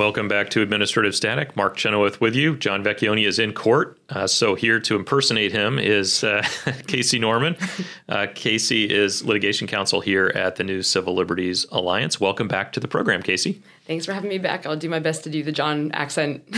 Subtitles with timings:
[0.00, 1.54] Welcome back to Administrative Static.
[1.56, 2.56] Mark Chenoweth with you.
[2.56, 3.98] John Vecchione is in court.
[4.08, 6.42] Uh, so, here to impersonate him is uh,
[6.86, 7.54] Casey Norman.
[8.08, 12.18] Uh, Casey is litigation counsel here at the New Civil Liberties Alliance.
[12.18, 13.60] Welcome back to the program, Casey.
[13.90, 14.66] Thanks for having me back.
[14.66, 16.44] I'll do my best to do the John accent.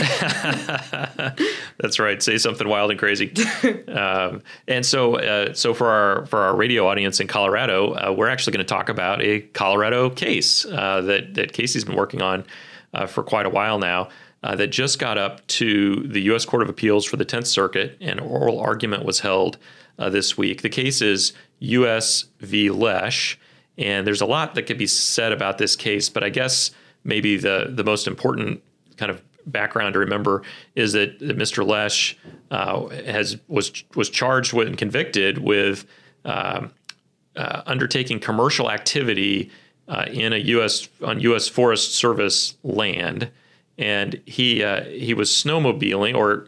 [1.79, 2.21] That's right.
[2.21, 3.33] Say something wild and crazy.
[3.87, 8.29] um, and so, uh, so for our for our radio audience in Colorado, uh, we're
[8.29, 12.45] actually going to talk about a Colorado case uh, that that Casey's been working on
[12.93, 14.09] uh, for quite a while now.
[14.43, 16.45] Uh, that just got up to the U.S.
[16.45, 19.57] Court of Appeals for the Tenth Circuit, and oral argument was held
[19.97, 20.61] uh, this week.
[20.61, 22.25] The case is U.S.
[22.41, 22.69] v.
[22.69, 23.39] Lesh,
[23.75, 26.69] and there's a lot that could be said about this case, but I guess
[27.03, 28.61] maybe the the most important
[28.97, 30.41] kind of background to remember
[30.75, 31.65] is that, that Mr.
[31.65, 32.17] Lesh
[32.51, 35.85] uh, has was was charged with and convicted with
[36.25, 36.71] um,
[37.35, 39.49] uh, undertaking commercial activity
[39.87, 40.87] uh, in a U.S.
[41.03, 41.47] on U.S.
[41.47, 43.29] Forest Service land,
[43.77, 46.47] and he uh, he was snowmobiling, or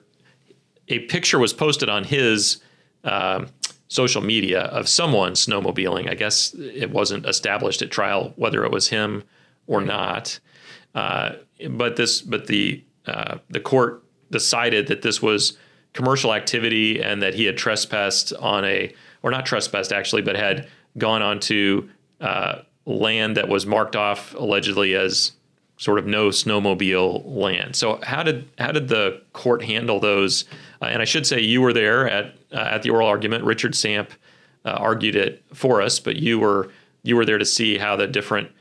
[0.88, 2.62] a picture was posted on his
[3.04, 3.48] um,
[3.88, 6.10] social media of someone snowmobiling.
[6.10, 9.24] I guess it wasn't established at trial whether it was him
[9.68, 10.40] or not,
[10.96, 11.34] uh,
[11.70, 15.58] but this but the uh, the court decided that this was
[15.94, 20.68] commercial activity and that he had trespassed on a or not trespassed actually, but had
[20.98, 21.90] gone onto
[22.22, 25.34] uh, land that was marked off allegedly as
[25.78, 27.76] sort of no snowmobile land.
[27.76, 30.46] So how did how did the court handle those?
[30.82, 33.44] Uh, and I should say you were there at uh, at the oral argument.
[33.44, 34.12] Richard Samp
[34.64, 36.72] uh, argued it for us, but you were
[37.04, 38.52] you were there to see how the different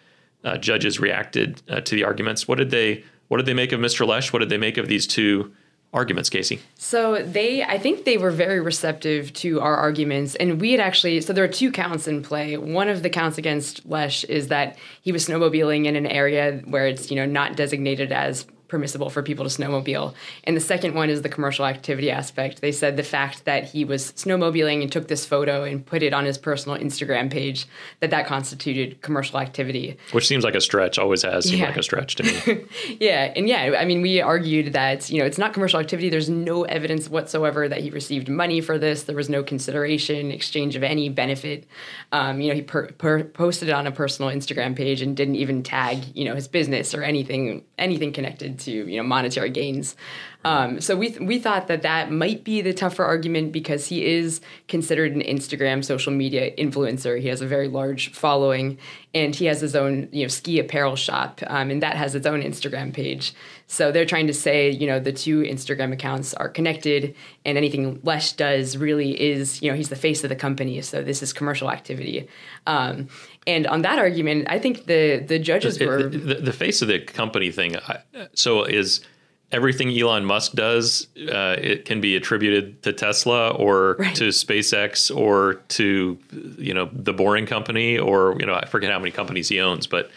[0.45, 2.47] uh, judges reacted uh, to the arguments.
[2.47, 4.07] What did they what did they make of Mr.
[4.07, 4.33] Lesh?
[4.33, 5.53] What did they make of these two
[5.95, 6.61] arguments, Casey?
[6.75, 11.21] So they, I think they were very receptive to our arguments, and we had actually.
[11.21, 12.57] So there are two counts in play.
[12.57, 16.87] One of the counts against Lesh is that he was snowmobiling in an area where
[16.87, 20.15] it's you know not designated as permissible for people to snowmobile.
[20.45, 22.61] And the second one is the commercial activity aspect.
[22.61, 26.13] They said the fact that he was snowmobiling and took this photo and put it
[26.13, 27.67] on his personal Instagram page
[28.01, 29.97] that that constituted commercial activity.
[30.13, 31.67] Which seems like a stretch, always has seemed yeah.
[31.67, 32.65] like a stretch to me.
[33.01, 36.09] yeah, and yeah, I mean we argued that, you know, it's not commercial activity.
[36.09, 39.05] There's no evidence whatsoever that he received money for this.
[39.05, 41.67] There was no consideration, exchange of any benefit.
[42.13, 45.37] Um, you know, he per- per- posted it on a personal Instagram page and didn't
[45.37, 49.97] even tag, you know, his business or anything anything connected to you know monetary gains.
[50.45, 54.05] Um, so we th- we thought that that might be the tougher argument because he
[54.05, 57.19] is considered an Instagram social media influencer.
[57.19, 58.79] He has a very large following,
[59.15, 62.27] and he has his own you know ski apparel shop, um, and that has its
[62.27, 63.33] own Instagram page.
[63.69, 67.15] So they're trying to say you know the two Instagram accounts are connected,
[67.47, 70.83] and anything Lesh does really is you know he's the face of the company.
[70.83, 72.29] So this is commercial activity.
[72.67, 73.09] Um,
[73.47, 76.89] and on that argument, I think the the judges the, were the, the, face of
[76.89, 77.77] the company thing.
[78.35, 79.01] So is
[79.55, 84.15] everything Elon Musk does, uh, it can be attributed to Tesla or right.
[84.17, 86.19] to SpaceX or to
[86.59, 89.87] you know the Boring Company or you know I forget how many companies he owns,
[89.87, 90.11] but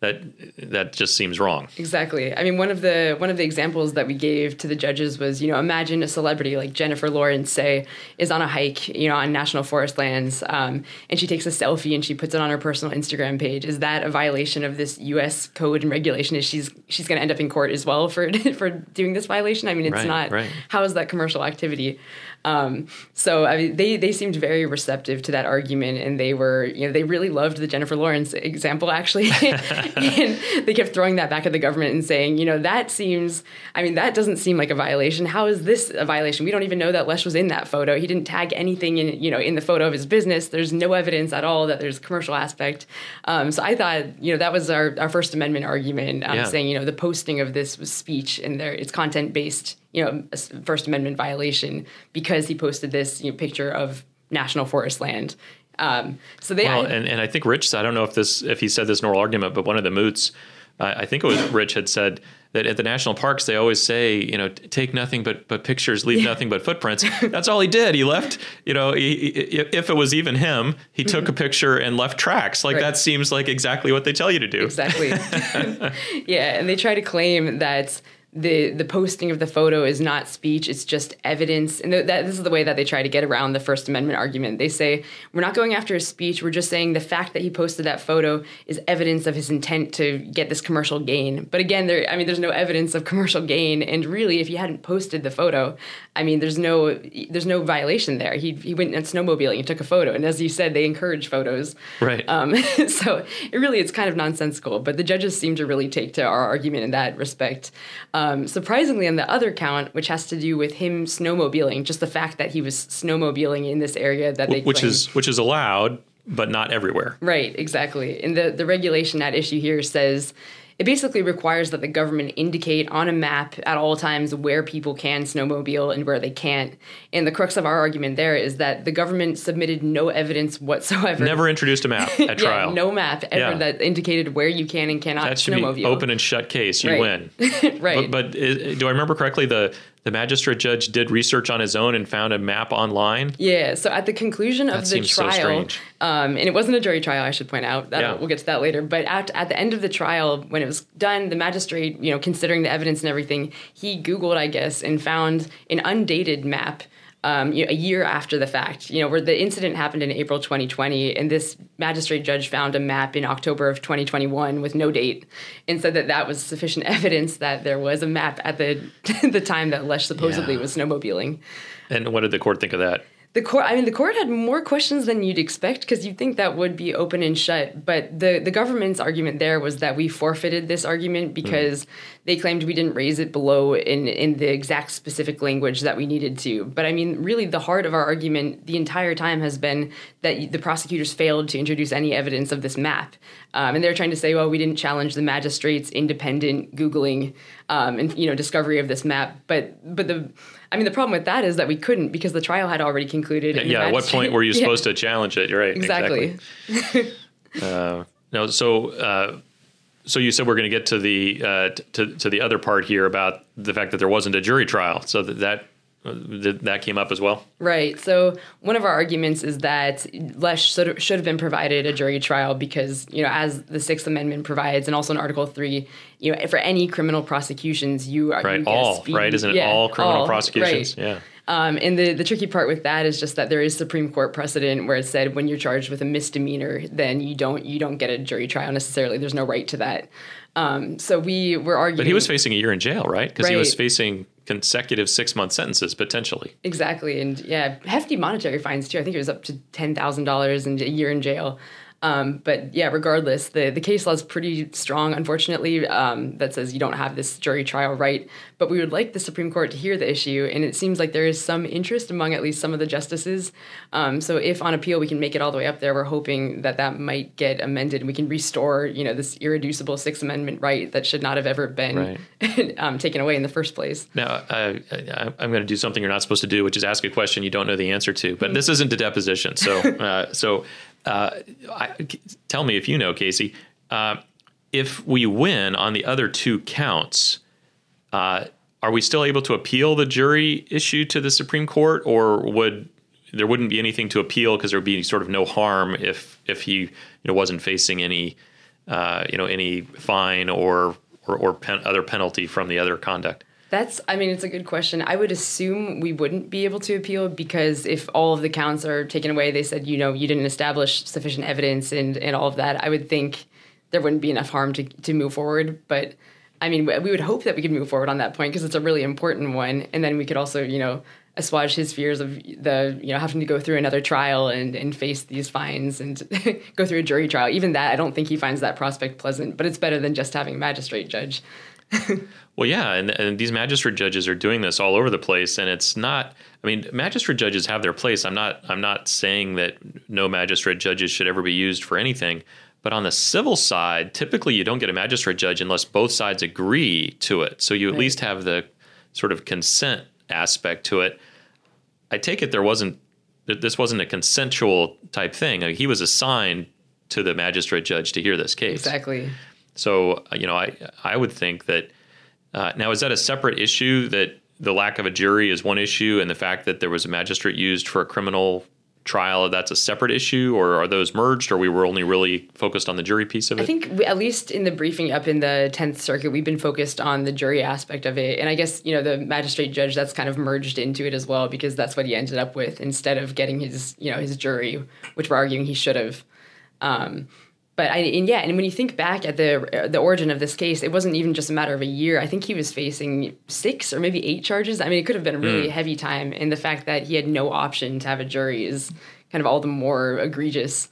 [0.00, 0.22] that
[0.70, 1.68] that just seems wrong.
[1.76, 2.34] Exactly.
[2.34, 5.18] I mean, one of the one of the examples that we gave to the judges
[5.18, 9.10] was, you know, imagine a celebrity like Jennifer Lawrence, say, is on a hike, you
[9.10, 12.40] know, on national forest lands, um, and she takes a selfie and she puts it
[12.40, 13.66] on her personal Instagram page.
[13.66, 15.48] Is that a violation of this U.S.
[15.48, 16.34] code and regulation?
[16.34, 19.26] Is she's she's going to end up in court as well for for doing this
[19.26, 19.68] violation?
[19.68, 20.30] I mean, it's right, not.
[20.30, 20.50] Right.
[20.68, 22.00] How is that commercial activity?
[22.44, 26.64] Um, so I mean, they they seemed very receptive to that argument, and they were
[26.64, 29.24] you know they really loved the Jennifer Lawrence example actually,
[29.96, 33.42] and they kept throwing that back at the government and saying you know that seems
[33.74, 35.26] I mean that doesn't seem like a violation.
[35.26, 36.44] How is this a violation?
[36.44, 37.98] We don't even know that Lesh was in that photo.
[37.98, 40.48] He didn't tag anything in you know in the photo of his business.
[40.48, 42.86] There's no evidence at all that there's a commercial aspect.
[43.24, 46.44] Um, so I thought you know that was our, our First Amendment argument, um, yeah.
[46.44, 50.04] saying you know the posting of this was speech and there it's content based you
[50.04, 50.24] know,
[50.64, 55.34] First Amendment violation because he posted this you know, picture of national forest land.
[55.80, 58.42] Um, so they, well, and, and I think Rich, said, I don't know if this,
[58.42, 60.32] if he said this in oral argument, but one of the moots,
[60.78, 62.20] uh, I think it was Rich had said
[62.52, 66.06] that at the national parks they always say, you know, take nothing but but pictures,
[66.06, 66.24] leave yeah.
[66.24, 67.04] nothing but footprints.
[67.22, 67.94] That's all he did.
[67.94, 71.96] He left, you know, he, if it was even him, he took a picture and
[71.96, 72.64] left tracks.
[72.64, 72.82] Like right.
[72.82, 74.64] that seems like exactly what they tell you to do.
[74.64, 75.08] Exactly.
[76.26, 78.00] yeah, and they try to claim that
[78.32, 81.80] the the posting of the photo is not speech; it's just evidence.
[81.80, 83.88] And th- that this is the way that they try to get around the First
[83.88, 84.58] Amendment argument.
[84.58, 87.50] They say we're not going after his speech; we're just saying the fact that he
[87.50, 91.48] posted that photo is evidence of his intent to get this commercial gain.
[91.50, 94.54] But again, there I mean, there's no evidence of commercial gain, and really, if he
[94.54, 95.76] hadn't posted the photo,
[96.14, 96.94] I mean, there's no
[97.30, 98.34] there's no violation there.
[98.34, 101.26] He he went and snowmobiling, he took a photo, and as you said, they encourage
[101.26, 101.74] photos.
[102.00, 102.24] Right.
[102.28, 102.54] Um,
[102.88, 104.78] so it really it's kind of nonsensical.
[104.78, 107.72] But the judges seem to really take to our argument in that respect.
[108.14, 112.00] Um, Um, surprisingly, on the other count, which has to do with him snowmobiling, just
[112.00, 115.26] the fact that he was snowmobiling in this area that they which claim- is which
[115.26, 117.16] is allowed, but not everywhere.
[117.20, 118.22] Right, exactly.
[118.22, 120.34] And the, the regulation at issue here says
[120.80, 124.94] it basically requires that the government indicate on a map at all times where people
[124.94, 126.74] can snowmobile and where they can't.
[127.12, 131.22] And the crux of our argument there is that the government submitted no evidence whatsoever.
[131.22, 132.68] Never introduced a map at trial.
[132.70, 133.58] Yeah, no map ever Yeah.
[133.58, 135.74] that indicated where you can and cannot that should snowmobile.
[135.74, 136.82] be open and shut case.
[136.82, 137.00] You Right.
[137.00, 137.30] win.
[137.82, 138.10] right.
[138.10, 139.44] But, but i do I remember correctly?
[139.44, 139.74] The
[140.04, 143.34] the magistrate judge did research on his own and found a map online.
[143.38, 145.80] Yeah, so at the conclusion of That the seems so trial, strange.
[146.00, 147.90] um, and it wasn't a jury trial, I should point out.
[147.90, 148.14] That Yeah.
[148.14, 148.80] We'll get to that later.
[148.82, 152.10] But at, at the end of the trial, when it was done, the magistrate, you
[152.12, 156.82] know, considering the evidence and everything, he Googled, I guess, and found an undated map.
[157.22, 160.10] Um, you know, a year after the fact, you know, where the incident happened in
[160.10, 164.90] April 2020, and this magistrate judge found a map in October of 2021 with no
[164.90, 165.26] date,
[165.68, 168.80] and said that that was sufficient evidence that there was a map at the
[169.30, 170.60] the time that Lesh supposedly Yeah.
[170.60, 171.40] was snowmobiling
[171.90, 173.04] And what did the court think of that?
[173.32, 176.36] The court i mean the court had more questions than you'd expect because you'd think
[176.36, 180.08] that would be open and shut but the, the government's argument there was that we
[180.08, 181.86] forfeited this argument because
[182.26, 186.06] they claimed we didn't raise it below in, in the exact specific language that we
[186.06, 186.64] needed to.
[186.66, 189.92] But i mean really the heart of our argument the entire time has been
[190.22, 193.16] that the prosecutors failed to introduce any evidence of this map.
[193.54, 197.34] Um, and they're trying to say well we didn't challenge the magistrate's independent googling
[197.68, 199.38] um, and you know discovery of this map.
[199.46, 200.30] But but the
[200.72, 203.06] I mean, the problem with that is that we couldn't because the trial had already
[203.06, 203.56] concluded.
[203.56, 203.86] and the Yeah.
[203.86, 205.50] At what point were you Yeah, supposed to challenge it?
[205.50, 205.76] You're right.
[205.76, 206.38] Exactly.
[207.60, 208.46] Uh, no.
[208.46, 208.90] So.
[208.90, 209.40] Uh,
[210.06, 212.58] so you said we're going to get to the uh, t- to to the other
[212.58, 215.02] part here about the fact that there wasn't a jury trial.
[215.02, 215.69] So that that th-
[216.02, 217.44] that came up as well.
[217.58, 217.98] Right.
[218.00, 220.06] So one of our arguments is that
[220.36, 224.06] Lesh should, should have been provided a jury trial because, you know, as the Sixth
[224.06, 225.86] Amendment provides, and also in Article Three,
[226.18, 228.60] you know, for any criminal prosecutions, you are Right.
[228.60, 229.34] you All speedy- right.
[229.34, 230.96] Isn't it yeah, all criminal all, prosecutions?
[230.96, 231.06] right.
[231.06, 231.20] Yeah.
[231.48, 234.32] Um, and the, the tricky part with that is just that there is Supreme Court
[234.32, 237.96] precedent where it said when you're charged with a misdemeanor, then you don't you don't
[237.96, 239.18] get a jury trial necessarily.
[239.18, 240.08] There's no right to that.
[240.56, 241.96] Um, so we were arguing.
[241.98, 243.28] But he was facing a year in jail, right?
[243.28, 246.54] Because he was facing consecutive six month sentences potentially.
[246.64, 248.98] Exactly, and yeah, hefty monetary fines too.
[248.98, 251.58] I think it was up to ten thousand dollars and a year in jail.
[252.02, 256.72] Um, but yeah, regardless, the, the case law is pretty strong, unfortunately, um, that says
[256.72, 258.28] you don't have this jury trial right.
[258.56, 261.12] But we would like the Supreme Court to hear the issue, and it seems like
[261.12, 263.52] there is some interest among at least some of the justices.
[263.92, 266.04] Um, so if on appeal we can make it all the way up there, we're
[266.04, 270.22] hoping that that might get amended and we can restore, you know, this irreducible Sixth
[270.22, 272.18] Amendment right that should not have ever been
[272.78, 274.06] um, taken away in the first place.
[274.14, 276.84] Now, uh, I, I'm going to do something you're not supposed to do, which is
[276.84, 278.36] ask a question you don't know the answer to.
[278.36, 280.64] But this isn't a deposition, so uh, so
[281.06, 281.30] uh,
[281.70, 282.06] I,
[282.48, 283.54] tell me if you know, Casey.
[283.90, 284.16] Uh,
[284.72, 287.40] if we win on the other two counts,
[288.12, 288.44] uh,
[288.82, 292.88] are we still able to appeal the jury issue to the Supreme Court, or would
[293.32, 296.40] there wouldn't be anything to appeal because there would be sort of no harm if
[296.46, 296.90] if he you
[297.24, 298.36] know wasn't facing any
[298.88, 303.44] uh, you know any fine or or, or pen, other penalty from the other conduct?
[303.70, 305.00] That's, I mean, it's a good question.
[305.00, 308.84] I would assume we wouldn't be able to appeal because if all of the counts
[308.84, 312.48] are taken away, they said, you know, you didn't establish sufficient evidence and, and all
[312.48, 313.44] of that, I would think
[313.92, 315.80] there wouldn't be enough harm to, to move forward.
[315.86, 316.14] But
[316.60, 318.74] I mean, we would hope that we could move forward on that point because it's
[318.74, 319.86] a really important one.
[319.92, 321.02] And then we could also, you know,
[321.36, 324.94] assuage his fears of the, you know, having to go through another trial and, and
[324.94, 326.22] face these fines and
[326.76, 327.48] go through a jury trial.
[327.48, 330.34] Even that, I don't think he finds that prospect pleasant, but it's better than just
[330.34, 331.42] having a magistrate judge.
[332.56, 335.66] Well, yeah, and, and these magistrate judges are doing this all over the place, and
[335.66, 336.34] it's not.
[336.62, 338.26] I mean, magistrate judges have their place.
[338.26, 338.60] I'm not.
[338.68, 339.78] I'm not saying that
[340.10, 342.42] no magistrate judges should ever be used for anything.
[342.82, 346.42] But on the civil side, typically you don't get a magistrate judge unless both sides
[346.42, 347.62] agree to it.
[347.62, 348.00] So you at Right.
[348.00, 348.66] least have the
[349.14, 351.18] sort of consent aspect to it.
[352.10, 352.98] I take it there wasn't.
[353.46, 355.62] that This wasn't a consensual type thing.
[355.62, 356.66] Like, he was assigned
[357.10, 358.80] to the magistrate judge to hear this case.
[358.84, 359.30] Exactly.
[359.74, 361.90] So uh, you know, I I would think that
[362.54, 365.78] uh, now is that a separate issue that the lack of a jury is one
[365.78, 368.64] issue, and the fact that there was a magistrate used for a criminal
[369.04, 372.88] trial that's a separate issue, or are those merged, or we were only really focused
[372.88, 373.62] on the jury piece of it?
[373.62, 376.58] I think we, at least in the briefing up in the Tenth Circuit, we've been
[376.58, 379.94] focused on the jury aspect of it, and I guess you know the magistrate judge
[379.94, 382.80] that's kind of merged into it as well because that's what he ended up with
[382.80, 384.82] instead of getting his you know his jury,
[385.14, 386.24] which we're arguing he should have.
[386.82, 387.28] Um,
[387.80, 390.54] but I and yeah, and when you think back at the the origin of this
[390.54, 392.20] case, it wasn't even just a matter of a year.
[392.20, 394.82] I think he was facing six or maybe eight charges.
[394.82, 395.70] I mean, it could have been a really mm.
[395.70, 398.92] heavy time, and the fact that he had no option to have a jury is
[399.32, 400.90] kind of all the more egregious.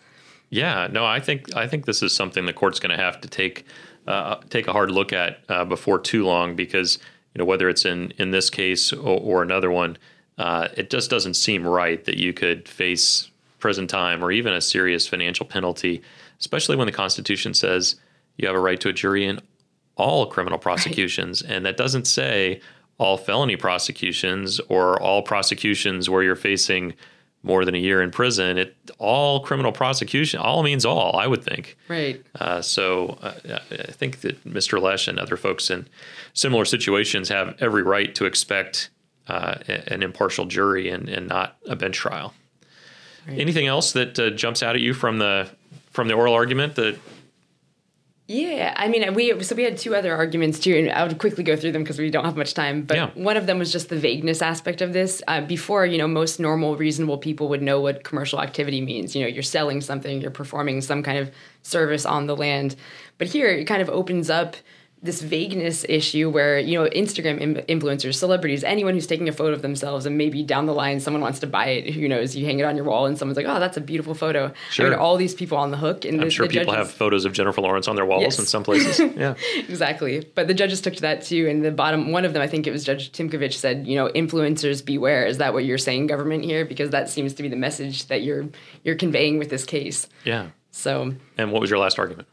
[0.48, 3.28] Yeah, no, I think I think this is something the court's going to have to
[3.28, 3.66] take
[4.06, 6.98] uh, take a hard look at uh, before too long because
[7.34, 9.98] you know whether it's in in this case or, or another one,
[10.38, 14.60] uh, it just doesn't seem right that you could face prison time or even a
[14.62, 16.02] serious financial penalty
[16.40, 17.96] especially when the Constitution says
[18.36, 19.40] you have a right to a jury in
[19.96, 21.42] all criminal prosecutions.
[21.42, 21.52] Right.
[21.52, 22.60] And that doesn't say
[22.98, 26.94] all felony prosecutions or all prosecutions where you're facing
[27.42, 28.58] more than a year in prison.
[28.58, 31.76] It all criminal prosecution, all means all, I would think.
[31.88, 32.22] Right.
[32.38, 33.34] Uh, so uh,
[33.70, 34.80] I think that Mr.
[34.80, 35.86] Lesh and other folks in
[36.32, 38.90] similar situations have every right to expect
[39.28, 42.34] uh, an impartial jury and, and not a bench trial.
[43.28, 43.38] Right.
[43.38, 45.48] Anything else that uh, jumps out at you from the
[45.98, 46.96] from the oral argument that
[48.28, 51.42] yeah, I mean, we so we had two other arguments too, and I would quickly
[51.42, 52.82] go through them because we don't have much time.
[52.82, 53.10] But yeah.
[53.14, 55.22] one of them was just the vagueness aspect of this.
[55.26, 59.16] Uh, before, you know, most normal, reasonable people would know what commercial activity means.
[59.16, 62.76] You know, you're selling something, you're performing some kind of service on the land.
[63.16, 64.56] But here, it kind of opens up
[65.02, 69.52] this vagueness issue where you know Instagram Im- influencers, celebrities, anyone who's taking a photo
[69.52, 71.94] of themselves and maybe down the line someone wants to buy it.
[71.94, 72.34] Who knows?
[72.34, 74.86] You hang it on your wall and someone's like, "Oh, that's a beautiful photo." Sure.
[74.86, 76.04] I mean, all these people on the hook.
[76.04, 78.22] And I'm the, sure the people judges, have photos of Jennifer Lawrence on their walls
[78.22, 78.38] yes.
[78.38, 78.98] in some places.
[79.18, 79.34] Yeah,
[79.68, 80.24] exactly.
[80.34, 81.48] But the judges took to that too.
[81.48, 84.08] And the bottom one of them, I think it was Judge Tymkovich, said, "You know,
[84.08, 86.64] influencers beware." Is that what you're saying, government here?
[86.64, 88.48] Because that seems to be the message that you're
[88.84, 90.08] you're conveying with this case.
[90.24, 90.48] Yeah.
[90.70, 91.14] So.
[91.36, 92.28] And what was your last argument?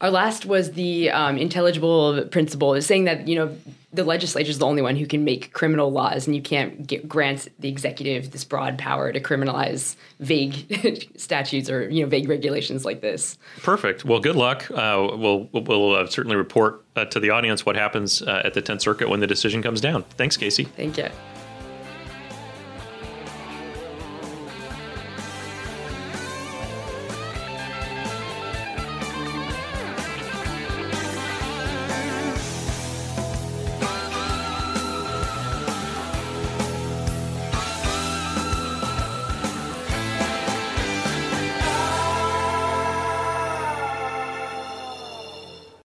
[0.00, 3.56] Our last was the um, intelligible principle, is saying that you know
[3.92, 7.08] the legislature is the only one who can make criminal laws, and you can't get,
[7.08, 12.84] grant the executive this broad power to criminalize vague statutes or you know vague regulations
[12.84, 13.38] like this.
[13.62, 14.04] Perfect.
[14.04, 14.70] Well, good luck.
[14.70, 18.62] Uh, we'll we'll uh, certainly report uh, to the audience what happens uh, at the
[18.62, 20.04] Tenth Circuit when the decision comes down.
[20.16, 20.64] Thanks, Casey.
[20.64, 21.08] Thank you.